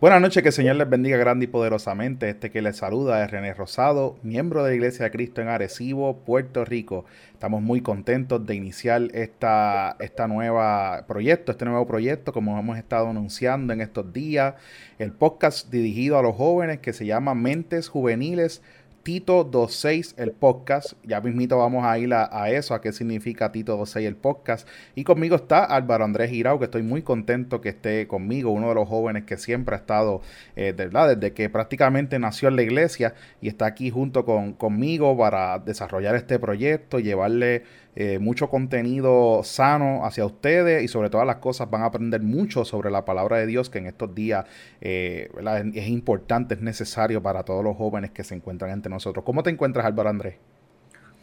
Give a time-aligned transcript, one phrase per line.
[0.00, 2.30] Buenas noches, que el Señor les bendiga grande y poderosamente.
[2.30, 6.24] Este que les saluda es René Rosado, miembro de la Iglesia de Cristo en Arecibo,
[6.24, 7.04] Puerto Rico.
[7.34, 10.26] Estamos muy contentos de iniciar esta, esta
[11.06, 14.54] proyecto, este nuevo proyecto, como hemos estado anunciando en estos días.
[14.98, 18.62] El podcast dirigido a los jóvenes que se llama Mentes Juveniles
[19.02, 20.92] Tito 26 el podcast.
[21.04, 24.68] Ya mismito vamos a ir a, eso, a qué significa Tito 26 el podcast.
[24.94, 28.74] Y conmigo está Álvaro Andrés Girao, que estoy muy contento que esté conmigo, uno de
[28.74, 30.20] los jóvenes que siempre ha estado,
[30.54, 35.16] eh, verdad, desde que prácticamente nació en la iglesia y está aquí junto con, conmigo
[35.16, 37.62] para desarrollar este proyecto, llevarle
[37.96, 42.64] eh, mucho contenido sano hacia ustedes y sobre todas las cosas van a aprender mucho
[42.64, 44.46] sobre la palabra de Dios que en estos días
[44.80, 45.28] eh,
[45.74, 49.24] es importante, es necesario para todos los jóvenes que se encuentran entre nosotros.
[49.24, 50.36] ¿Cómo te encuentras Álvaro Andrés?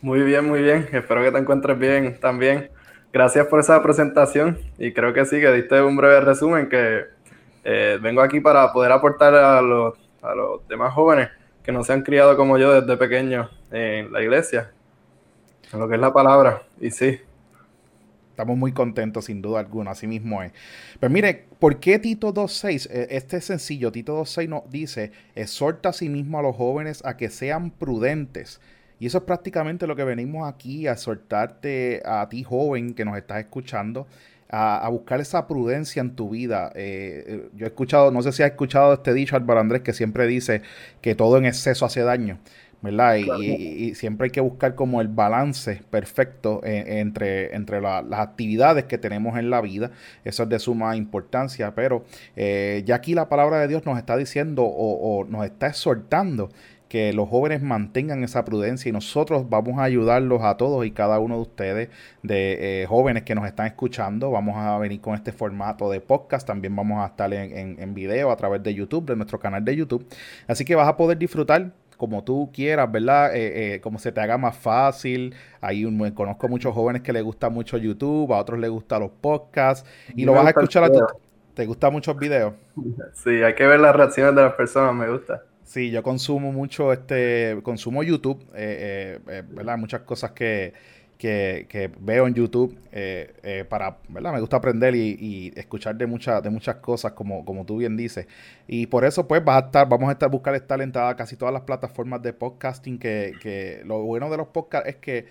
[0.01, 0.87] Muy bien, muy bien.
[0.91, 2.69] Espero que te encuentres bien también.
[3.13, 7.05] Gracias por esa presentación y creo que sí, que diste un breve resumen que
[7.63, 11.29] eh, vengo aquí para poder aportar a los, a los demás jóvenes
[11.63, 14.71] que no se han criado como yo desde pequeños en la iglesia
[15.73, 17.19] en lo que es la palabra, y sí.
[18.31, 20.51] Estamos muy contentos, sin duda alguna, así mismo es.
[20.99, 22.87] Pero mire, ¿por qué Tito 2.6?
[22.91, 27.03] Eh, este es sencillo, Tito 2.6 nos dice, exhorta a sí mismo a los jóvenes
[27.03, 28.61] a que sean prudentes.
[28.99, 33.17] Y eso es prácticamente lo que venimos aquí a exhortarte a ti, joven, que nos
[33.17, 34.07] estás escuchando,
[34.49, 36.71] a, buscar esa prudencia en tu vida.
[36.75, 39.93] Eh, eh, yo he escuchado, no sé si has escuchado este dicho, Álvaro Andrés, que
[39.93, 40.61] siempre dice
[41.01, 42.39] que todo en exceso hace daño.
[42.81, 43.15] ¿Verdad?
[43.15, 48.97] Y, siempre hay que buscar como el balance perfecto eh, entre, entre las actividades que
[48.97, 49.91] tenemos en la vida.
[50.23, 54.15] Eso es de suma importancia, pero eh, ya aquí la palabra de Dios nos está
[54.17, 56.49] diciendo o, nos está exhortando
[56.87, 61.19] que los jóvenes mantengan esa prudencia y nosotros vamos a ayudarlos a todos y cada
[61.19, 61.89] uno de ustedes,
[62.23, 64.31] de eh, jóvenes que nos están escuchando.
[64.31, 67.93] Vamos a venir con este formato de podcast, también vamos a estar en, en, en
[67.93, 70.07] video a través de YouTube, de nuestro canal de YouTube.
[70.47, 73.35] Así que vas a poder disfrutar como tú quieras, ¿verdad?
[73.35, 75.33] Eh, eh, como se te haga más fácil.
[75.59, 79.11] Hay un, conozco muchos jóvenes que les gusta mucho YouTube, a otros les gustan los
[79.11, 80.99] podcasts y lo vas a escuchar a tu...
[81.53, 82.53] ¿Te gustan muchos videos?
[83.13, 85.43] Sí, hay que ver las reacciones de las personas, me gusta.
[85.63, 89.19] Sí, yo consumo mucho este, consumo YouTube, eh,
[89.49, 89.77] ¿verdad?
[89.77, 90.73] Muchas cosas que,
[91.17, 94.33] que, veo en YouTube eh, eh, para, ¿verdad?
[94.33, 98.27] Me gusta aprender y, escuchar de, muchas de muchas cosas, como, como tú bien dices.
[98.67, 101.53] Y por eso, pues, vas a estar, vamos a estar buscar estar en casi todas
[101.53, 105.25] las plataformas de podcasting, que, que lo bueno de los podcasts es que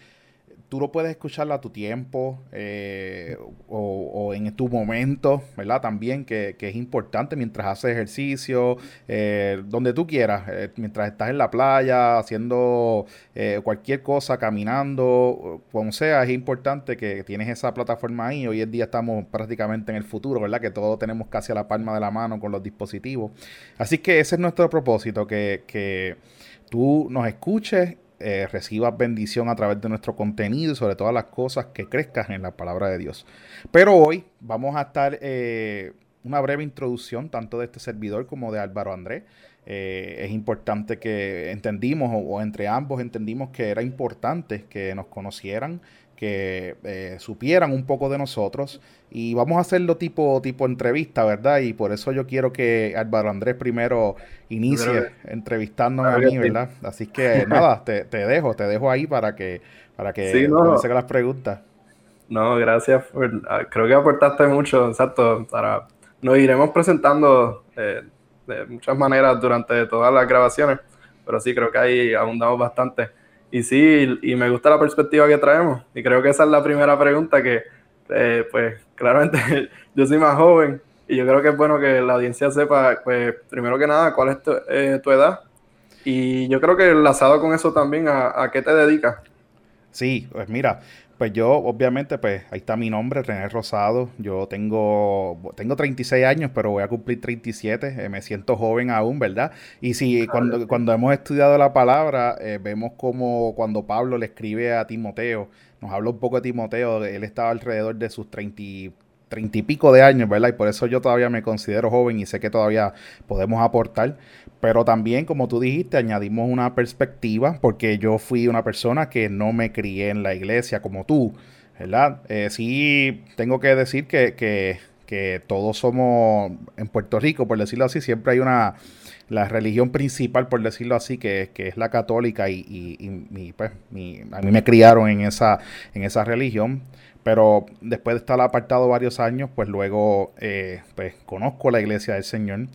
[0.68, 3.36] tú lo puedes escuchar a tu tiempo eh,
[3.68, 5.80] o, en tu momento, ¿verdad?
[5.80, 8.76] También que, es importante mientras haces ejercicio,
[9.06, 13.06] eh, donde tú quieras, eh, mientras estás en la playa, haciendo
[13.62, 18.46] cualquier cosa, caminando, como sea, es importante que tienes esa plataforma ahí.
[18.46, 20.60] Hoy en día estamos prácticamente en el futuro, ¿verdad?
[20.60, 23.30] Que todo tenemos casi a la palma de la mano con los dispositivos.
[23.78, 26.16] Así que ese es nuestro propósito, que, que
[26.70, 31.24] tú nos escuches eh, recibas bendición a través de nuestro contenido y sobre todas las
[31.24, 33.26] cosas que crezcas en la palabra de Dios.
[33.70, 35.92] Pero hoy vamos a estar eh,
[36.24, 39.24] una breve introducción tanto de este servidor como de Álvaro Andrés.
[39.66, 45.80] Eh, es importante que entendimos o, entre ambos entendimos que era importante que nos conocieran,
[46.16, 51.58] que eh, supieran un poco de nosotros y vamos a hacerlo tipo, tipo entrevista, ¿verdad?
[51.60, 54.16] Y por eso yo quiero que Álvaro Andrés primero
[54.48, 56.70] inicie entrevistándome a mí, ¿verdad?
[56.82, 59.60] Así que nada, te, dejo, te dejo ahí para que,
[59.94, 60.48] para que sí,
[60.88, 61.60] las preguntas.
[62.28, 63.04] No, gracias.
[63.48, 65.46] Ah, creo que aportaste mucho, exacto.
[65.48, 65.86] Para,
[66.22, 68.02] nos iremos presentando eh,
[68.46, 70.78] de muchas maneras durante todas las grabaciones,
[71.24, 73.10] pero sí, creo que ahí abundamos bastante.
[73.50, 75.82] Y sí, y me gusta la perspectiva que traemos.
[75.94, 77.62] Y creo que esa es la primera pregunta que,
[78.08, 82.14] eh, pues, claramente yo soy más joven y yo creo que es bueno que la
[82.14, 85.40] audiencia sepa, pues, primero que nada, cuál es tu, eh, edad.
[86.04, 89.16] Y yo creo que enlazado con eso también, ¿a, a qué te dedicas?
[89.96, 90.80] Sí, pues mira,
[91.16, 94.10] pues yo, obviamente, pues ahí está mi nombre, René Rosado.
[94.18, 98.04] Yo tengo, tengo 36 años, pero voy a cumplir 37.
[98.04, 99.52] Eh, me siento joven aún, ¿verdad?
[99.80, 104.74] Y si cuando, cuando hemos estudiado la palabra, eh, vemos como cuando Pablo le escribe
[104.74, 105.48] a Timoteo,
[105.80, 108.62] nos habla un poco de Timoteo, él estaba alrededor de sus 30
[109.28, 110.50] treinta y pico de años, ¿verdad?
[110.50, 112.94] Y por eso yo todavía me considero joven y sé que todavía
[113.26, 114.16] podemos aportar.
[114.60, 119.52] Pero también, como tú dijiste, añadimos una perspectiva, porque yo fui una persona que no
[119.52, 121.34] me crié en la iglesia como tú,
[121.78, 122.22] ¿verdad?
[122.28, 124.78] Eh, sí, tengo que decir que, que,
[125.46, 128.74] todos somos en Puerto Rico, por decirlo así, siempre hay una
[129.28, 134.42] la religión principal, por decirlo así, que, que es la católica y, y, pues, a
[134.42, 135.58] mí me criaron en esa,
[135.94, 136.82] en esa religión.
[137.26, 142.22] Pero después de estar apartado varios años, pues luego eh, pues, conozco la iglesia del
[142.22, 142.68] Señor.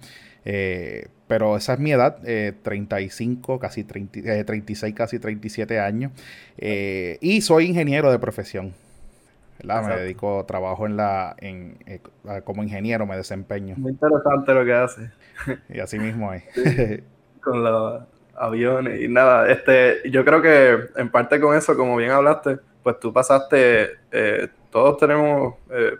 [0.44, 2.18] Eh, pero esa es mi edad,
[2.62, 6.12] 35, casi 30, 36, casi 37 años.
[6.58, 8.74] y soy ingeniero de profesión.
[9.64, 11.78] Me dedico, trabajo en la, en,
[12.44, 13.76] como ingeniero, me desempeño.
[13.78, 15.12] Muy interesante lo que hace.
[15.70, 16.44] Y así mismo es.
[17.42, 18.04] con los
[18.36, 19.50] aviones y nada.
[19.50, 24.48] Este, yo creo que en parte con eso, como bien hablaste, pues tú pasaste, eh,
[24.70, 25.98] todos tenemos eh,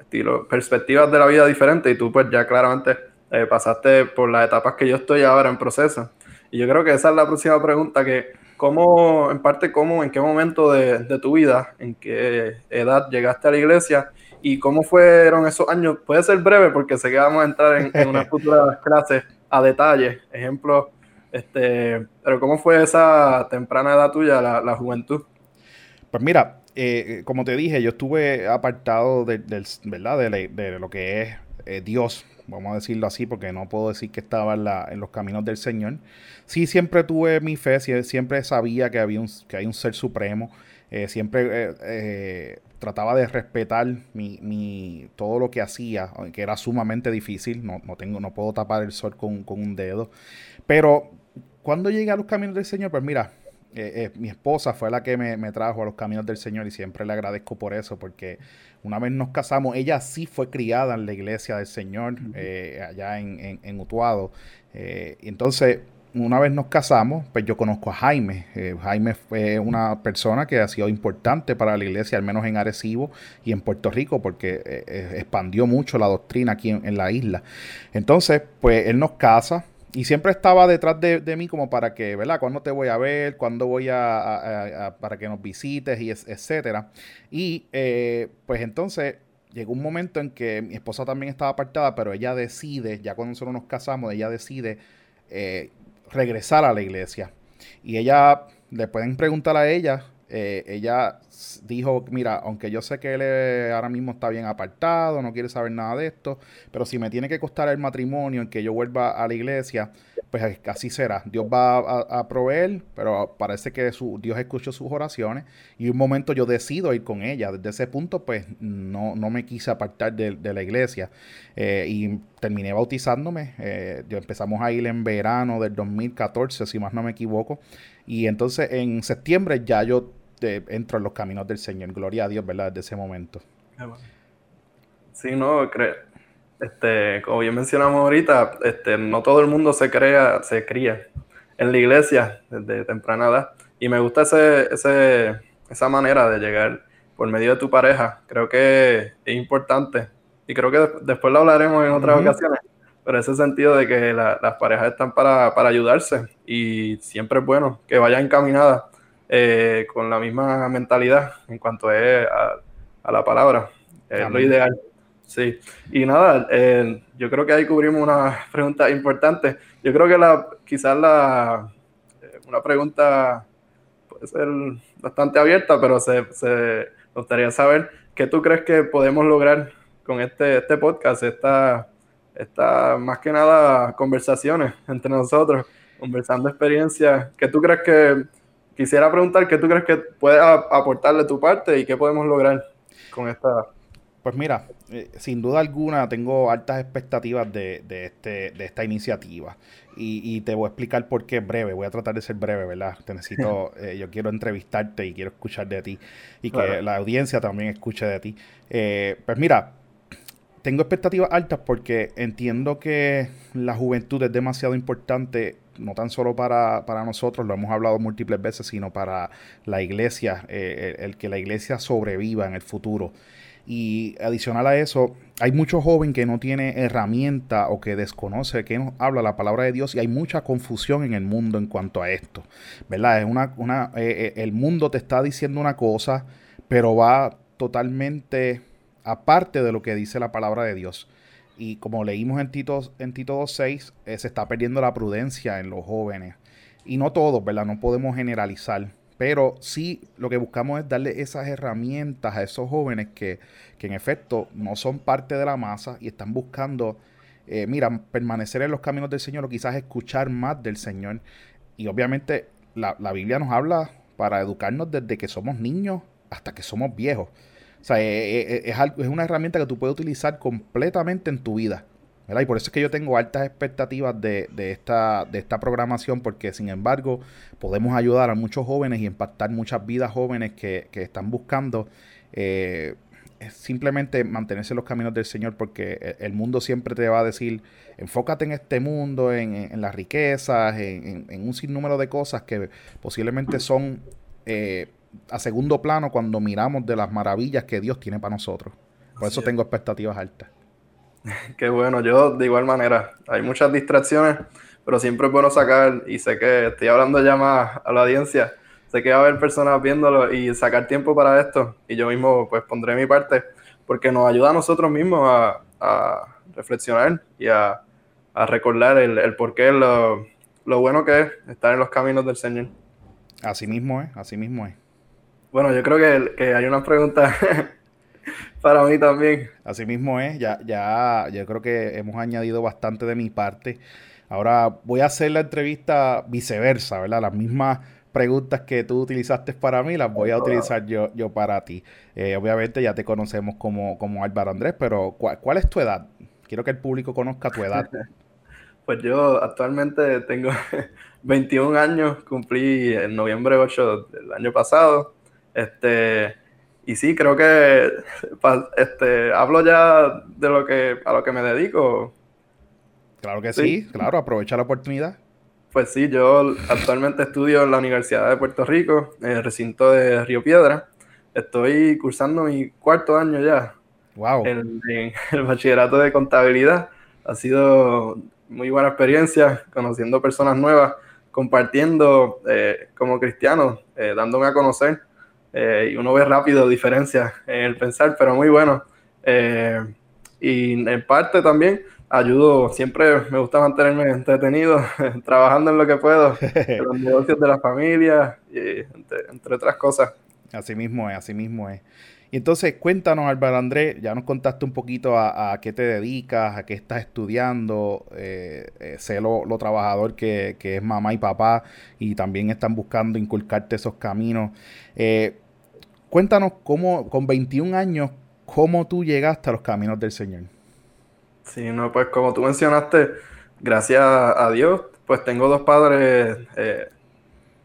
[0.00, 2.96] estilo, perspectivas de la vida diferentes y tú pues ya claramente
[3.30, 6.10] eh, pasaste por las etapas que yo estoy ahora en proceso.
[6.50, 10.10] Y yo creo que esa es la próxima pregunta que, ¿cómo, en parte, cómo, en
[10.10, 14.10] qué momento de, tu vida, en qué edad llegaste a la iglesia
[14.42, 15.98] y cómo fueron esos años?
[16.04, 19.62] Puede ser breve porque sé que vamos a entrar en, en unas futuras clases a
[19.62, 20.20] detalle.
[20.30, 20.90] Ejemplo,
[21.32, 25.22] este, pero ¿cómo fue esa temprana edad tuya, la, juventud?
[26.10, 29.38] Pues mira, eh, como te dije, yo estuve apartado de,
[29.84, 30.18] ¿verdad?
[30.30, 34.20] De, lo que es eh, Dios, vamos a decirlo así, porque no puedo decir que
[34.20, 34.54] estaba
[34.90, 35.96] en, los caminos del Señor.
[36.44, 40.50] Sí, siempre tuve mi fe, siempre sabía que, había un, que hay un ser supremo,
[40.90, 41.74] eh, siempre
[42.78, 48.20] trataba de respetar mi, todo lo que hacía, que era sumamente difícil, no, no, tengo,
[48.20, 50.10] no puedo tapar el sol con, con un dedo,
[50.66, 51.21] pero
[51.62, 53.32] cuando llegué a los caminos del Señor, pues mira,
[53.74, 56.70] eh, eh, mi esposa fue la que me, trajo a los caminos del Señor y
[56.70, 58.38] siempre le agradezco por eso, porque
[58.82, 63.18] una vez nos casamos, ella sí fue criada en la iglesia del Señor, eh, allá
[63.18, 64.32] en, en, Utuado.
[64.74, 65.80] y entonces,
[66.14, 68.44] una vez nos casamos, pues yo conozco a Jaime.
[68.82, 73.10] Jaime fue una persona que ha sido importante para la iglesia, al menos en Arecibo
[73.46, 74.84] y en Puerto Rico, porque
[75.16, 77.42] expandió mucho la doctrina aquí en, en la isla.
[77.94, 79.64] Entonces, pues él nos casa
[79.94, 82.40] y siempre estaba detrás de, mí como para que, ¿verdad?
[82.40, 83.36] ¿Cuándo te voy a ver?
[83.36, 86.00] ¿Cuándo voy a, para que nos visites?
[86.00, 86.90] Y etcétera.
[87.30, 89.16] Y eh, pues entonces
[89.52, 93.30] llegó un momento en que mi esposa también estaba apartada, pero ella decide, ya cuando
[93.32, 94.78] nosotros nos casamos, ella decide
[95.28, 95.70] eh,
[96.10, 97.32] regresar a la iglesia.
[97.84, 101.18] Y ella, le pueden preguntar a ella, eh, ella
[101.64, 105.72] dijo, mira, aunque yo sé que él ahora mismo está bien apartado, no quiere saber
[105.72, 106.38] nada de esto,
[106.70, 109.92] pero si me tiene que costar el matrimonio en que yo vuelva a la iglesia,
[110.30, 111.22] pues así será.
[111.26, 115.44] Dios va a, proveer, pero parece que su, Dios escuchó sus oraciones
[115.76, 117.52] y un momento yo decido ir con ella.
[117.52, 121.10] Desde ese punto, pues no, no me quise apartar de, la iglesia
[121.56, 123.52] eh, y terminé bautizándome.
[123.58, 127.60] Eh, yo empezamos a ir en verano del 2014, si más no me equivoco.
[128.06, 131.92] Y entonces en septiembre ya yo entro en los caminos del Señor.
[131.92, 132.72] Gloria a Dios, ¿verdad?
[132.72, 133.40] Desde ese momento.
[135.12, 135.94] Sí, no, creo.
[136.60, 141.08] Este, como bien mencionamos ahorita, este, no todo el mundo se crea, se cría
[141.58, 143.50] en la iglesia desde temprana edad.
[143.78, 146.84] Y me gusta ese, ese, esa manera de llegar
[147.16, 148.20] por medio de tu pareja.
[148.26, 150.08] Creo que es importante.
[150.46, 152.60] Y creo que después lo hablaremos en otras ocasiones.
[153.04, 156.26] Pero ese sentido de que las parejas están para, para, ayudarse.
[156.46, 158.84] Y siempre es bueno que vayan encaminadas
[159.34, 162.28] eh, con la misma mentalidad en cuanto es
[163.02, 163.70] a, la palabra.
[164.10, 164.78] Es lo ideal.
[165.24, 165.58] Sí.
[165.90, 169.56] Y nada, eh, yo creo que ahí cubrimos una pregunta importante.
[169.82, 171.72] Yo creo que la, quizás la,
[172.20, 173.46] eh, una pregunta
[174.06, 174.46] puede ser
[175.00, 179.70] bastante abierta, pero se, se gustaría saber qué tú crees que podemos lograr
[180.04, 181.88] con este, este podcast, esta,
[182.34, 185.64] esta más que nada conversaciones entre nosotros,
[185.98, 187.28] conversando experiencias.
[187.38, 188.41] ¿Qué tú crees que
[188.76, 192.64] quisiera preguntar qué tú crees que puede aportarle tu parte y qué podemos lograr
[193.10, 193.66] con esta.
[194.22, 199.56] Pues mira, eh, sin duda alguna tengo altas expectativas de, este, de esta iniciativa
[199.96, 201.72] y, te voy a explicar por qué breve.
[201.72, 202.96] Voy a tratar de ser breve, ¿verdad?
[203.04, 205.98] Te necesito, eh, yo quiero entrevistarte y quiero escuchar de ti
[206.40, 208.36] y que la audiencia también escuche de ti.
[208.70, 209.72] Eh, pues mira,
[210.62, 216.84] tengo expectativas altas porque entiendo que la juventud es demasiado importante, no tan solo para,
[217.04, 219.30] nosotros, lo hemos hablado múltiples veces, sino para
[219.64, 223.12] la iglesia, eh, el, que la iglesia sobreviva en el futuro.
[223.66, 228.78] Y adicional a eso, hay mucho joven que no tiene herramienta o que desconoce que
[228.78, 232.02] nos habla la palabra de Dios y hay mucha confusión en el mundo en cuanto
[232.02, 232.42] a esto,
[232.88, 233.20] ¿verdad?
[233.20, 236.26] Es una, una eh, eh, el mundo te está diciendo una cosa,
[236.66, 238.62] pero va totalmente
[239.04, 241.08] aparte de lo que dice la palabra de Dios.
[241.56, 245.70] Y como leímos en Tito, en Tito 2.6, eh, se está perdiendo la prudencia en
[245.70, 246.34] los jóvenes.
[246.84, 247.66] Y no todos, ¿verdad?
[247.66, 248.88] No podemos generalizar.
[249.18, 253.38] Pero sí lo que buscamos es darle esas herramientas a esos jóvenes que,
[253.78, 256.98] en efecto no son parte de la masa y están buscando,
[257.46, 261.20] eh, mira, permanecer en los caminos del Señor o quizás escuchar más del Señor.
[261.76, 266.62] Y obviamente la, la Biblia nos habla para educarnos desde que somos niños hasta que
[266.62, 267.28] somos viejos.
[267.82, 271.56] O sea, eh, eh, eh, es, una herramienta que tú puedes utilizar completamente en tu
[271.56, 271.84] vida.
[272.28, 275.26] Y por eso es que yo tengo altas expectativas de, esta,
[275.60, 277.20] programación, porque sin embargo
[277.58, 281.88] podemos ayudar a muchos jóvenes y impactar muchas vidas jóvenes que, están buscando
[283.50, 287.60] simplemente mantenerse en los caminos del Señor, porque el mundo siempre te va a decir,
[287.98, 292.70] enfócate en este mundo, en, las riquezas, en, un sinnúmero de cosas que
[293.02, 294.00] posiblemente son
[294.46, 294.88] eh,
[295.30, 298.74] a segundo plano cuando miramos de las maravillas que Dios tiene para nosotros.
[299.18, 300.48] Por eso tengo expectativas altas.
[301.56, 304.38] Qué bueno, yo de igual manera, hay muchas distracciones,
[304.84, 308.52] pero siempre es bueno sacar, y sé que estoy hablando ya más a la audiencia,
[308.88, 312.48] sé que va a haber personas viéndolo y sacar tiempo para esto, y yo mismo
[312.48, 313.44] pues pondré mi parte,
[313.86, 315.60] porque nos ayuda a nosotros mismos a,
[316.54, 317.80] reflexionar y a,
[318.34, 320.26] recordar el, el porqué, lo,
[320.64, 322.68] lo bueno que es estar en los caminos del Señor.
[323.42, 324.74] Así mismo es, así mismo es.
[325.52, 327.36] Bueno, yo creo que, que hay una pregunta
[328.62, 329.50] para mí también.
[329.64, 333.78] Así mismo es, ya, ya, yo creo que hemos añadido bastante de mi parte.
[334.30, 337.20] Ahora voy a hacer la entrevista viceversa, ¿verdad?
[337.20, 337.80] Las mismas
[338.12, 341.84] preguntas que tú utilizaste para mí las voy a utilizar yo, yo para ti.
[342.14, 346.06] Eh, obviamente ya te conocemos como, como Álvaro Andrés, pero ¿cuál, es tu edad?
[346.48, 347.88] Quiero que el público conozca tu edad.
[348.84, 350.50] Pues yo actualmente tengo
[351.22, 355.14] 21 años, cumplí en noviembre 8 del año pasado.
[355.54, 356.34] Este,
[356.84, 357.90] y sí, creo que
[358.76, 362.12] este, hablo ya de lo que a lo que me dedico.
[363.20, 365.16] Claro que sí, claro, aprovecha la oportunidad.
[365.72, 370.24] Pues sí, yo actualmente estudio en la Universidad de Puerto Rico, en el recinto de
[370.24, 370.88] Río Piedra.
[371.34, 373.74] Estoy cursando mi cuarto año ya.
[374.16, 374.44] Wow.
[374.44, 374.82] En,
[375.32, 376.90] el bachillerato de contabilidad.
[377.24, 378.18] Ha sido
[378.48, 380.94] muy buena experiencia, conociendo personas nuevas,
[381.30, 385.00] compartiendo eh, como cristiano, eh, dándome a conocer
[385.52, 388.84] eh, y uno ve rápido diferencias en el pensar, pero muy bueno.
[389.22, 389.84] Eh,
[390.40, 391.82] y en parte también
[392.12, 394.84] ayudo, siempre me gusta mantenerme entretenido,
[395.24, 398.80] trabajando en lo que puedo, en los negocios de la familia, y
[399.30, 400.12] entre, otras cosas.
[400.52, 401.80] Así mismo es, así mismo es.
[402.32, 406.66] Y entonces cuéntanos, Álvaro Andrés, ya nos contaste un poquito a, qué te dedicas, a
[406.66, 411.62] qué estás estudiando, eh, sé lo, trabajador que, es mamá y papá
[412.00, 414.50] y también están buscando inculcarte esos caminos.
[414.96, 415.36] Eh,
[416.12, 418.10] Cuéntanos cómo, con 21 años,
[418.44, 420.42] cómo tú llegaste a los caminos del Señor.
[421.42, 423.12] Sí, no, pues como tú mencionaste,
[423.58, 426.90] gracias a Dios, pues tengo dos padres eh,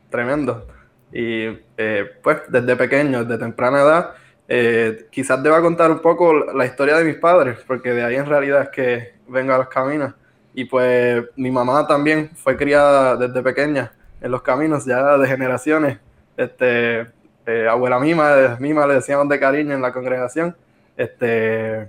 [0.10, 0.64] tremendos.
[1.12, 4.14] Y eh, pues desde pequeño, desde temprana edad,
[4.48, 8.26] eh, quizás deba contar un poco la historia de mis padres, porque de ahí en
[8.26, 10.14] realidad es que vengo a los caminos.
[10.54, 16.00] Y pues mi mamá también fue criada desde pequeña en los caminos, ya de generaciones.
[16.36, 17.02] Este,
[17.48, 20.54] este, abuela Mima, Mima le decíamos de cariño en la congregación,
[20.98, 21.88] este,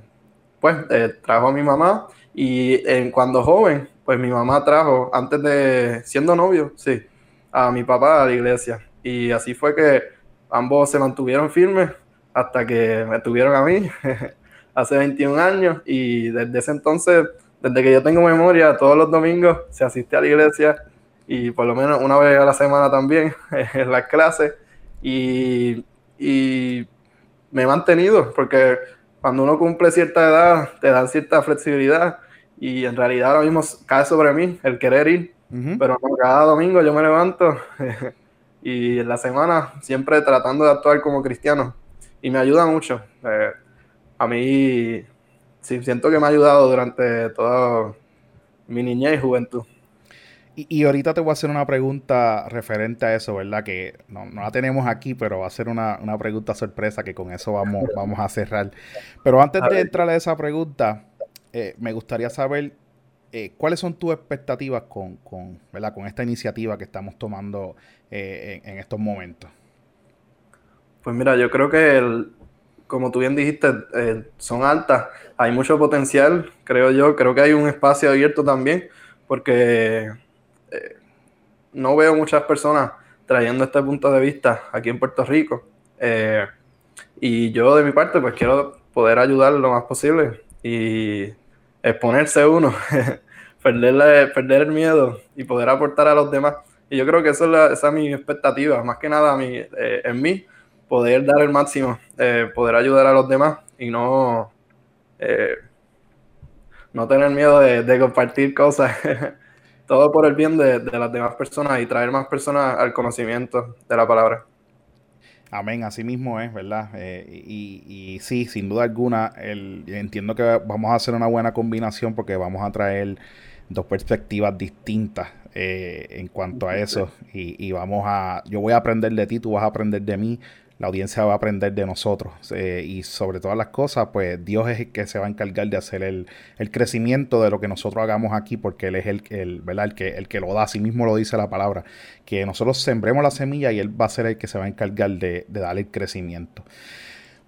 [0.61, 6.03] pues eh, trajo a mi mamá y cuando joven, pues mi mamá trajo, antes de,
[6.05, 7.05] siendo novio, sí,
[7.51, 8.79] a mi papá a la iglesia.
[9.03, 10.03] Y así fue que
[10.49, 11.91] ambos se mantuvieron firmes
[12.39, 13.91] hasta que me tuvieron a mí
[14.75, 17.27] hace 21 años y desde ese entonces,
[17.61, 20.77] desde que yo tengo memoria, todos los domingos se asiste a la iglesia
[21.27, 23.35] y por lo menos una vez a la semana también
[23.75, 24.55] en las clases
[25.03, 25.85] y,
[27.51, 28.77] me he mantenido, porque
[29.23, 32.19] cuando uno cumple cierta edad, te dan cierta flexibilidad
[32.61, 35.35] y en realidad ahora mismo cae sobre mí el querer ir,
[35.79, 37.57] pero cada domingo yo me levanto
[38.63, 41.75] y en la semana siempre tratando de actuar como cristiano
[42.23, 43.03] y me ayuda mucho.
[43.25, 43.51] Eh,
[44.19, 45.05] a mí
[45.61, 47.95] sí, siento que me ha ayudado durante toda
[48.67, 49.63] mi niñez y juventud.
[50.57, 53.63] Y, ahorita te voy a hacer una pregunta referente a eso, ¿verdad?
[53.63, 57.53] Que no, la tenemos aquí, pero va a ser una, pregunta sorpresa que con eso
[57.53, 58.73] vamos, vamos a cerrar.
[59.23, 61.05] Pero antes de entrar a esa pregunta,
[61.53, 62.73] eh, me gustaría saber
[63.31, 65.95] eh, cuáles son tus expectativas con, con, ¿verdad?
[65.95, 67.77] con esta iniciativa que estamos tomando
[68.11, 69.51] eh, en, estos momentos.
[71.03, 72.27] Pues mira, yo creo que,
[72.87, 73.69] como tú bien dijiste,
[74.37, 78.89] son altas, hay mucho potencial, creo yo, creo que hay un espacio abierto también,
[79.27, 80.13] porque
[80.71, 80.97] eh,
[81.73, 82.93] no veo muchas personas
[83.27, 85.65] trayendo este punto de vista aquí en Puerto Rico.
[85.99, 86.47] Eh,
[87.21, 91.33] y yo de mi parte, pues quiero poder ayudar lo más posible y
[91.83, 92.75] exponerse uno,
[93.63, 96.57] perderle, perder el miedo y poder aportar a los demás.
[96.91, 99.69] Y yo creo que eso es esa es mi expectativa, más que nada eh,
[100.05, 100.47] en mí,
[100.89, 101.99] poder dar el máximo,
[102.55, 104.51] poder ayudar a los demás y no,
[106.93, 108.97] no tener miedo de, de compartir cosas
[109.89, 113.97] todo por el bien de, las demás personas y traer más personas al conocimiento de
[113.97, 114.45] la palabra.
[115.51, 116.91] Amén, así mismo es, ¿verdad?
[116.95, 121.55] Eh, y, y, sí, sin duda alguna, el, entiendo que vamos a hacer una buena
[121.55, 123.17] combinación porque vamos a traer
[123.71, 127.11] dos perspectivas distintas eh, en cuanto a eso.
[127.33, 130.19] Y, y, vamos a, yo voy a aprender de ti, tú vas a aprender de
[130.19, 130.39] mí
[130.79, 132.53] la audiencia va a aprender de nosotros.
[132.55, 135.69] Eh, y sobre todas las cosas, pues Dios es el que se va a encargar
[135.69, 136.27] de hacer el,
[136.71, 139.87] crecimiento de lo que nosotros hagamos aquí, porque Él es el, el, ¿verdad?
[139.87, 141.85] el, que, el que lo da, así mismo lo dice la palabra,
[142.25, 144.69] que nosotros sembremos la semilla y Él va a ser el que se va a
[144.69, 146.65] encargar de, de darle el crecimiento.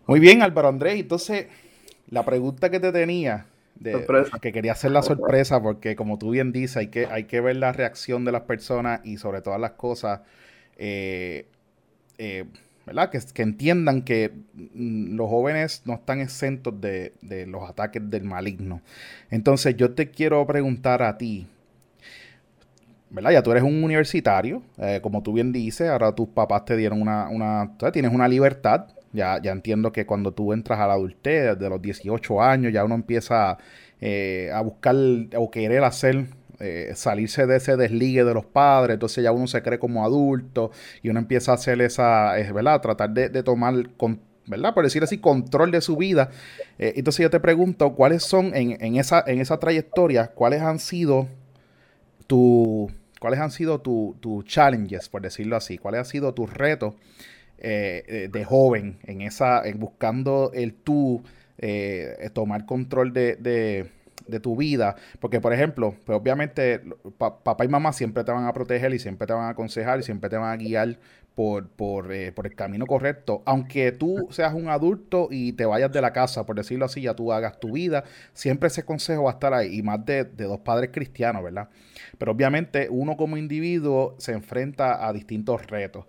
[0.06, 1.46] Muy bien, Álvaro Andrés, entonces
[2.08, 3.46] la pregunta que te tenía,
[3.76, 4.04] de,
[4.42, 7.56] que quería hacer la sorpresa, porque como tú bien dices, hay que, hay que ver
[7.56, 10.20] la reacción de las personas y sobre todas las cosas,
[10.76, 11.46] eh,
[12.18, 12.44] eh,
[13.34, 17.12] que, entiendan que mm, los jóvenes no están exentos de,
[17.46, 18.80] los ataques del maligno.
[19.30, 21.46] Entonces yo te quiero preguntar a ti,
[23.10, 23.32] ¿verdad?
[23.32, 27.00] Ya tú eres un universitario, eh, como tú bien dices, ahora tus papás te dieron
[27.02, 28.86] una, tienes una libertad.
[29.12, 32.94] Ya, entiendo que cuando tú entras a la adultez, de los 18 años, ya uno
[32.94, 33.58] empieza
[34.00, 34.94] eh, a buscar
[35.36, 36.26] o querer hacer
[36.62, 40.70] eh, salirse de ese desligue de los padres, entonces ya uno se cree como adulto
[41.02, 42.82] y uno empieza a hacer esa, es ¿verdad?
[42.82, 44.74] Tratar de, tomar, con, ¿verdad?
[44.74, 46.30] Por decir así, control de su vida.
[46.78, 51.28] Eh, entonces yo te pregunto, ¿cuáles son en, esa, en esa trayectoria, cuáles han sido
[52.26, 52.90] tu,
[53.20, 55.78] cuáles han sido tus challenges, por decirlo así?
[55.78, 56.92] ¿Cuáles han sido tus retos
[57.56, 61.22] eh, de joven en esa, buscando el tú,
[62.34, 63.99] tomar control de de
[64.40, 64.96] tu vida.
[65.20, 66.82] Porque, por ejemplo, pues obviamente
[67.18, 70.02] papá y mamá siempre te van a proteger y siempre te van a aconsejar y
[70.02, 70.98] siempre te van a guiar
[71.34, 73.42] por, por, eh, por el camino correcto.
[73.46, 77.14] Aunque tú seas un adulto y te vayas de la casa, por decirlo así, ya
[77.14, 79.78] tú hagas tu vida, siempre ese consejo va a estar ahí.
[79.78, 81.68] Y más de, dos padres cristianos, ¿verdad?
[82.18, 86.04] Pero obviamente uno como individuo se enfrenta a distintos retos.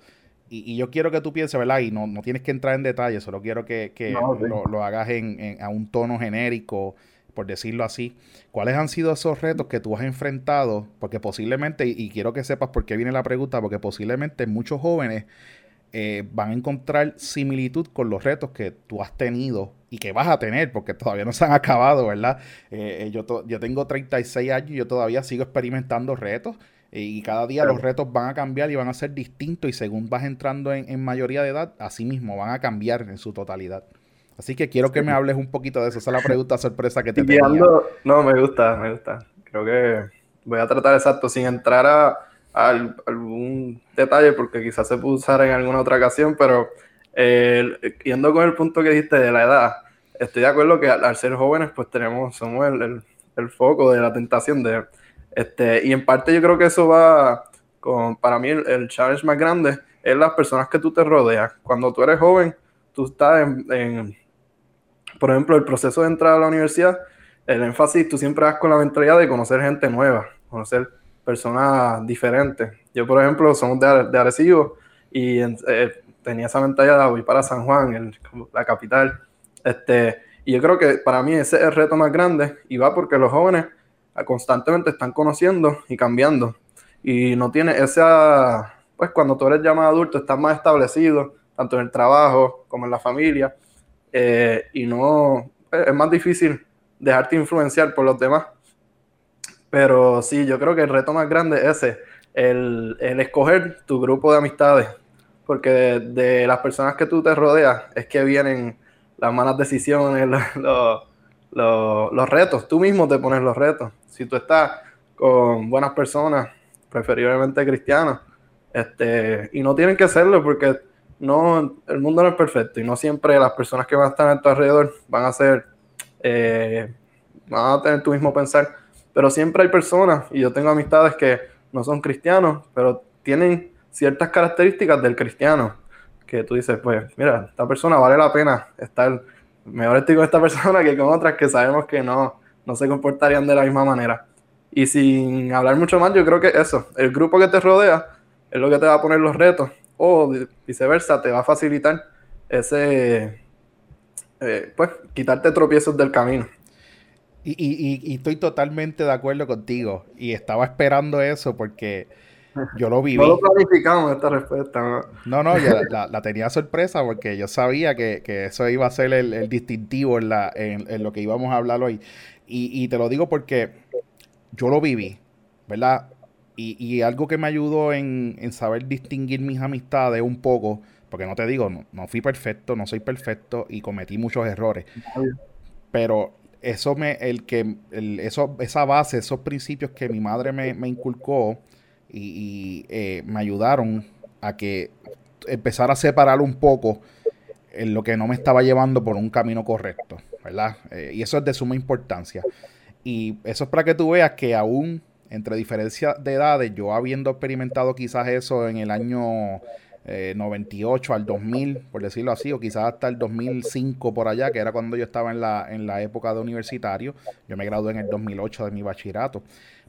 [0.50, 1.80] Y, yo quiero que tú pienses, ¿verdad?
[1.80, 5.58] Y no, no tienes que entrar en detalle, solo quiero que, lo, lo, hagas en,
[5.62, 6.96] a un tono genérico
[7.34, 8.16] por decirlo así,
[8.52, 10.88] ¿cuáles han sido esos retos que tú has enfrentado?
[11.00, 15.26] Porque posiblemente, y, quiero que sepas por qué viene la pregunta, porque posiblemente muchos jóvenes
[15.94, 20.28] eh, van a encontrar similitud con los retos que tú has tenido y que vas
[20.28, 22.40] a tener, porque todavía no se han acabado, ¿verdad?
[22.72, 26.58] Eh, eh, yo, yo tengo 36 años y yo todavía sigo experimentando retos
[26.94, 30.10] y cada día los retos van a cambiar y van a ser distintos y según
[30.10, 33.86] vas entrando en, en mayoría de edad, así mismo van a cambiar en su totalidad.
[34.38, 36.00] Así que quiero que me hables un poquito de eso.
[36.00, 37.86] Esa es la pregunta sorpresa que te tengo.
[38.04, 39.20] No, me gusta, me gusta.
[39.44, 42.18] Creo que voy a tratar exacto, sin entrar a,
[42.54, 46.70] algún detalle, porque quizás se puede usar en alguna otra ocasión, pero
[47.14, 49.74] eh, yendo con el punto que dijiste de la edad,
[50.20, 54.62] estoy de acuerdo que al, ser jóvenes, pues tenemos, somos el, foco de la tentación
[54.62, 54.84] de,
[55.36, 57.44] este, y en parte yo creo que eso va
[57.80, 61.54] con, para mí el, challenge más grande es las personas que tú te rodeas.
[61.64, 62.56] Cuando tú eres joven,
[62.94, 64.16] tú estás en
[65.22, 66.98] por ejemplo, el proceso de entrar a la universidad,
[67.46, 70.90] el énfasis, tú siempre vas con la mentalidad de conocer gente nueva, conocer
[71.24, 72.72] personas diferentes.
[72.92, 74.78] Yo, por ejemplo, somos de, de Arecibo
[75.12, 78.12] y eh, tenía esa mentalidad de voy para San Juan,
[78.52, 79.20] la capital.
[79.64, 82.96] Este, y yo creo que para mí ese es el reto más grande y va
[82.96, 83.68] porque los jóvenes
[84.26, 86.56] constantemente están conociendo y cambiando.
[87.04, 91.84] Y no tiene esa, pues cuando tú eres más adulto, estás más establecido, tanto en
[91.84, 93.56] el trabajo como en la familia
[94.12, 96.66] eh, y no, es más difícil
[97.00, 98.48] dejarte influenciar por los demás.
[99.70, 102.00] Pero sí, yo creo que el reto más grande es ese,
[102.34, 104.88] el, escoger tu grupo de amistades,
[105.46, 105.70] porque
[106.00, 108.78] de, las personas que tú te rodeas es que vienen
[109.18, 111.04] las malas decisiones, los,
[111.52, 113.92] los retos, tú mismo te pones los retos.
[114.10, 114.82] Si tú estás
[115.16, 116.50] con buenas personas,
[116.90, 118.20] preferiblemente cristianas,
[118.74, 120.91] este, y no tienen que hacerlo porque
[121.22, 124.28] no, el mundo no es perfecto y no siempre las personas que van a estar
[124.28, 125.68] a tu alrededor van a ser,
[126.20, 126.92] eh,
[127.48, 128.70] van a tener tu mismo pensar,
[129.14, 131.40] pero siempre hay personas, y yo tengo amistades que
[131.72, 135.76] no son cristianos, pero tienen ciertas características del cristiano,
[136.26, 139.22] que tú dices, pues, mira, esta persona vale la pena estar,
[139.66, 143.46] mejor estoy con esta persona que con otras que sabemos que no, no se comportarían
[143.46, 144.26] de la misma manera.
[144.72, 148.08] Y sin hablar mucho más, yo creo que eso, el grupo que te rodea
[148.50, 149.70] es lo que te va a poner los retos
[150.04, 150.34] o
[150.66, 152.10] viceversa, te va a facilitar
[152.50, 153.40] ese,
[154.40, 156.48] eh, pues, quitarte tropiezos del camino.
[157.44, 160.06] Y, estoy totalmente de acuerdo contigo.
[160.18, 162.08] Y estaba esperando eso porque
[162.78, 163.18] yo lo viví.
[163.18, 165.04] No lo planificamos esta respuesta.
[165.26, 169.50] No, no, yo la, tenía sorpresa porque yo sabía que, eso iba a ser el,
[169.50, 172.00] distintivo en, la, en, lo que íbamos a hablar hoy.
[172.48, 173.70] Y, y te lo digo porque
[174.52, 175.20] yo lo viví,
[175.68, 176.08] ¿verdad?
[176.56, 181.48] Y, algo que me ayudó en, saber distinguir mis amistades un poco, porque no te
[181.48, 184.86] digo, no, fui perfecto, no soy perfecto y cometí muchos errores.
[185.92, 191.58] Pero eso me, el que, eso, esa base, esos principios que mi madre me, inculcó
[192.10, 194.06] y, eh, me ayudaron
[194.42, 194.92] a que
[195.48, 197.02] empezar a separar un poco
[197.74, 200.78] en lo que no me estaba llevando por un camino correcto, ¿verdad?
[200.92, 202.44] Eh, y eso es de suma importancia.
[203.04, 207.32] Y eso es para que tú veas que aún entre diferencias de edades, yo habiendo
[207.32, 209.62] experimentado quizás eso en el año
[210.36, 214.60] 98 eh, al 2000, por decirlo así, o quizás hasta el 2005 por allá, que
[214.60, 217.16] era cuando yo estaba en la, en la época de universitario,
[217.48, 219.42] yo me gradué en el 2008 de mi bachillerato,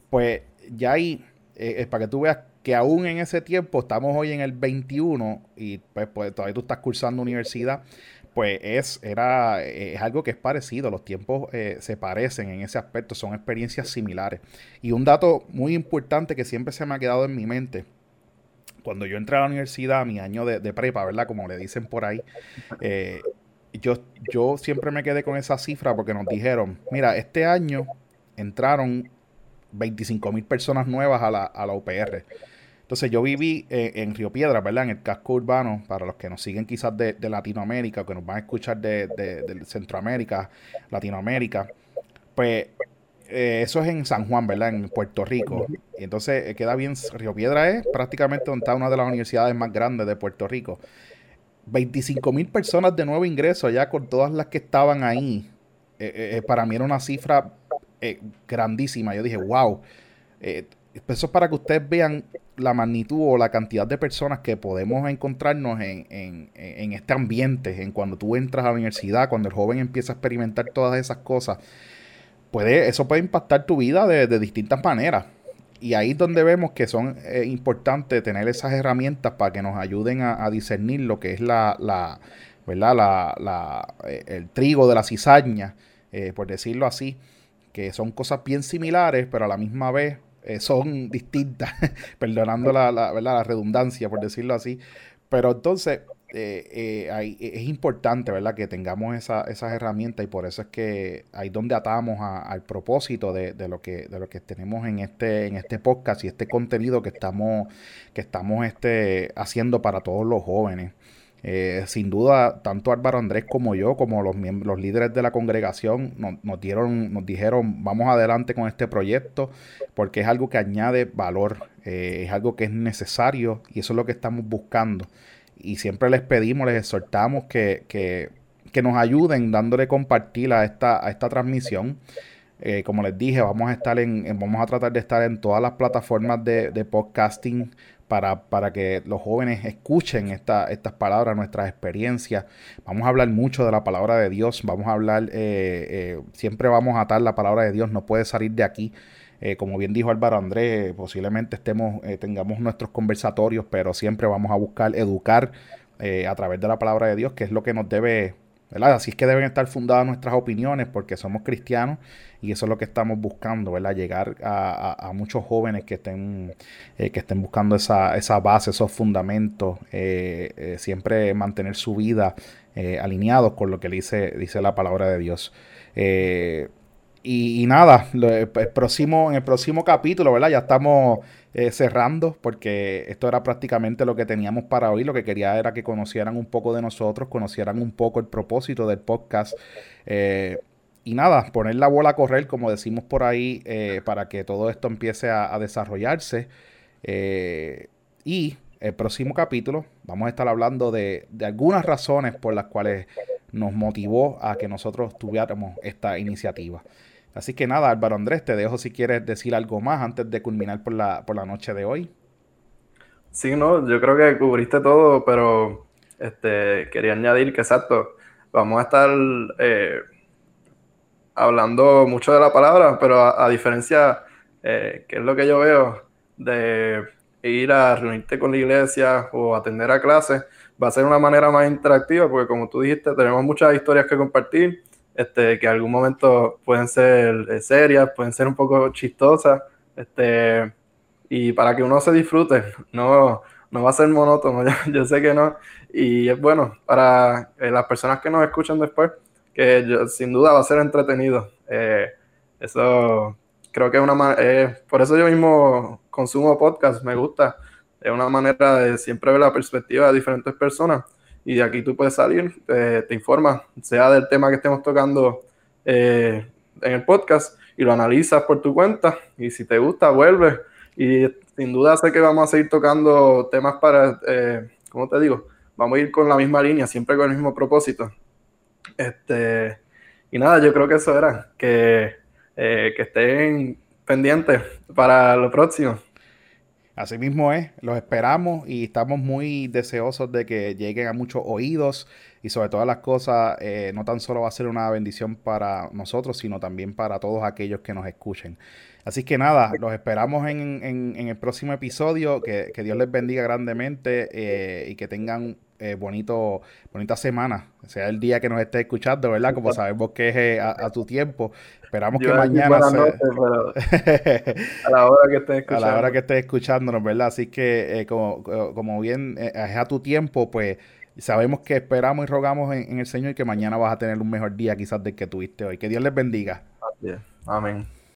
[0.09, 1.25] pues ya ahí,
[1.55, 4.53] eh, es para que tú veas que aún en ese tiempo, estamos hoy en el
[4.53, 7.83] 21 y pues, pues todavía tú estás cursando universidad,
[8.33, 12.77] pues es, era, es algo que es parecido, los tiempos eh, se parecen en ese
[12.77, 14.41] aspecto, son experiencias similares.
[14.81, 17.85] Y un dato muy importante que siempre se me ha quedado en mi mente,
[18.83, 21.25] cuando yo entré a la universidad, mi año de, prepa, ¿verdad?
[21.25, 22.21] Como le dicen por ahí,
[22.81, 23.21] eh,
[23.73, 27.87] yo, yo siempre me quedé con esa cifra porque nos dijeron, mira, este año
[28.35, 29.09] entraron
[29.71, 32.25] 25 mil personas nuevas a la, a la UPR.
[32.83, 34.83] Entonces yo viví eh, en Río Piedra, ¿verdad?
[34.83, 38.35] En el casco urbano, para los que nos siguen quizás de, Latinoamérica, que nos van
[38.35, 40.49] a escuchar de, Centroamérica,
[40.91, 41.69] Latinoamérica,
[42.35, 42.67] pues
[43.29, 44.69] eh, eso es en San Juan, ¿verdad?
[44.69, 45.65] En Puerto Rico.
[45.97, 49.55] Y entonces eh, queda bien, Río Piedra es prácticamente donde está una de las universidades
[49.55, 50.77] más grandes de Puerto Rico.
[51.67, 55.49] 25 mil personas de nuevo ingreso, ya con todas las que estaban ahí.
[56.45, 57.53] para mí era una cifra
[58.45, 59.15] grandísima.
[59.15, 59.79] Yo dije, wow.
[60.41, 62.25] eso es para que ustedes vean
[62.57, 68.17] la magnitud o la cantidad de personas que podemos encontrarnos en, este ambiente, en cuando
[68.17, 71.57] tú entras a la universidad, cuando el joven empieza a experimentar todas esas cosas,
[72.51, 75.25] puede, eso puede impactar tu vida de, distintas maneras.
[75.81, 79.77] Y ahí es donde vemos que son eh, importantes tener esas herramientas para que nos
[79.77, 82.19] ayuden a, discernir lo que es la, la
[82.65, 82.95] ¿verdad?
[83.37, 85.75] La, eh, el trigo de la cizaña,
[86.11, 87.17] eh, por decirlo así,
[87.73, 91.71] que son cosas bien similares, pero a la misma vez eh, son distintas,
[92.19, 94.79] perdonando la, la, la, redundancia, por decirlo así.
[95.29, 96.01] Pero entonces
[96.35, 98.55] eh, eh, es importante, ¿verdad?
[98.55, 103.33] Que tengamos esa, esas herramientas y por eso es que ahí donde atamos al propósito
[103.33, 106.47] de, de, lo que, de lo que tenemos en este, en este podcast y este
[106.47, 107.67] contenido que estamos,
[108.13, 110.93] que estamos este, haciendo para todos los jóvenes.
[111.45, 116.13] Eh, sin duda, tanto Álvaro Andrés como yo, como los, los líderes de la congregación,
[116.41, 119.49] nos, dieron, nos dijeron, vamos adelante con este proyecto,
[119.93, 123.97] porque es algo que añade valor, eh, es algo que es necesario y eso es
[123.97, 125.05] lo que estamos buscando.
[125.57, 128.29] Y siempre les pedimos, les exhortamos que, que,
[128.71, 131.97] que nos ayuden dándole compartir a esta, a esta transmisión.
[132.61, 135.61] Eh, como les dije, vamos a estar en, vamos a tratar de estar en todas
[135.61, 137.71] las plataformas de, de podcasting
[138.49, 142.45] para, que los jóvenes escuchen esta, estas palabras, nuestras experiencias.
[142.85, 146.69] Vamos a hablar mucho de la palabra de Dios, vamos a hablar, eh, eh, siempre
[146.69, 148.93] vamos a atar la palabra de Dios, no puede salir de aquí.
[149.41, 154.55] Eh, como bien dijo Álvaro Andrés, posiblemente estemos, tengamos nuestros conversatorios, pero siempre vamos a
[154.55, 155.51] buscar educar
[155.99, 158.35] a través de la palabra de Dios, que es lo que nos debe
[158.81, 161.99] Así es que deben estar fundadas nuestras opiniones porque somos cristianos
[162.41, 163.95] y eso es lo que estamos buscando, ¿verdad?
[163.95, 166.55] Llegar a, muchos jóvenes que estén,
[166.97, 172.35] eh, que estén buscando esa, esa base, esos fundamentos, eh, eh, siempre mantener su vida
[173.01, 175.53] alineados con lo que dice, dice la palabra de Dios.
[177.25, 180.49] Y, nada, el próximo, en el próximo capítulo, ¿verdad?
[180.49, 181.19] Ya estamos
[181.53, 185.05] eh, cerrando porque esto era prácticamente lo que teníamos para hoy.
[185.05, 188.87] Lo que quería era que conocieran un poco de nosotros, conocieran un poco el propósito
[188.87, 189.57] del podcast.
[190.05, 190.59] Eh,
[191.05, 194.69] y nada, poner la bola a correr, como decimos por ahí, eh, para que todo
[194.69, 196.49] esto empiece a, desarrollarse.
[198.25, 203.07] y el próximo capítulo vamos a estar hablando de, de algunas razones por las cuales
[203.53, 206.83] nos motivó a que nosotros tuviéramos esta iniciativa.
[207.33, 210.83] Así que nada, Álvaro Andrés, te dejo si quieres decir algo más antes de culminar
[210.83, 212.11] por la, por la noche de hoy.
[213.31, 215.87] Sí, no, yo creo que cubriste todo, pero
[216.19, 218.15] este, quería añadir que exacto,
[218.51, 219.09] vamos a estar
[219.57, 219.99] eh,
[221.33, 224.23] hablando mucho de la palabra, pero a, diferencia,
[224.61, 226.03] eh, que es lo que yo veo,
[226.37, 227.03] de
[227.41, 230.45] ir a reunirte con la iglesia o atender a clases,
[230.81, 234.17] va a ser una manera más interactiva, porque como tú dijiste, tenemos muchas historias que
[234.17, 234.83] compartir
[235.15, 239.61] este, que en algún momento pueden ser eh, serias, pueden ser un poco chistosas,
[239.95, 240.73] este,
[241.29, 245.33] y para que uno se disfrute, no, no va a ser monótono, yo, sé que
[245.33, 245.55] no,
[245.93, 249.11] y es bueno para eh, las personas que nos escuchan después,
[249.53, 251.51] que sin duda va a ser entretenido.
[251.67, 252.07] Eh,
[252.59, 253.37] eso
[253.71, 254.35] creo que es una
[254.89, 257.57] por eso yo mismo consumo podcast, me gusta.
[258.01, 261.03] Es una manera de siempre ver la perspectiva de diferentes personas
[261.45, 265.41] y de aquí tú puedes salir, te informas, sea del tema que estemos tocando
[265.85, 266.45] eh,
[266.81, 270.59] en el podcast y lo analizas por tu cuenta y si te gusta, vuelve
[270.95, 271.25] y
[271.55, 275.47] sin duda sé que vamos a seguir tocando temas para, eh, ¿cómo te digo?
[275.75, 278.11] Vamos a ir con la misma línea, siempre con el mismo propósito.
[278.95, 279.79] Este,
[280.31, 282.15] y nada, yo creo que eso era, que,
[282.55, 284.61] eh, que estén pendientes
[284.93, 285.97] para lo próximo.
[286.95, 292.07] Así mismo es, los esperamos y estamos muy deseosos de que lleguen a muchos oídos
[292.43, 295.89] y sobre todas las cosas, eh, no tan solo va a ser una bendición para
[295.91, 298.59] nosotros, sino también para todos aquellos que nos escuchen.
[299.05, 304.29] Así que nada, los esperamos en, en, el próximo episodio, que, Dios les bendiga grandemente
[304.31, 309.31] eh, y que tengan eh, bonito, bonita semana, sea el día que nos esté escuchando,
[309.31, 309.55] ¿verdad?
[309.55, 311.51] Como sabemos que es a tu tiempo.
[311.93, 312.79] Esperamos que mañana a
[314.89, 315.85] la hora que estés escuchando.
[315.85, 317.27] A la hora que estés escuchándonos, ¿verdad?
[317.27, 320.79] Así que eh, como, como, bien eh, es a tu tiempo, pues
[321.19, 324.17] sabemos que esperamos y rogamos en, en, el Señor y que mañana vas a tener
[324.17, 325.77] un mejor día quizás del que tuviste hoy.
[325.77, 326.63] Que Dios les bendiga.
[327.45, 327.85] Amén.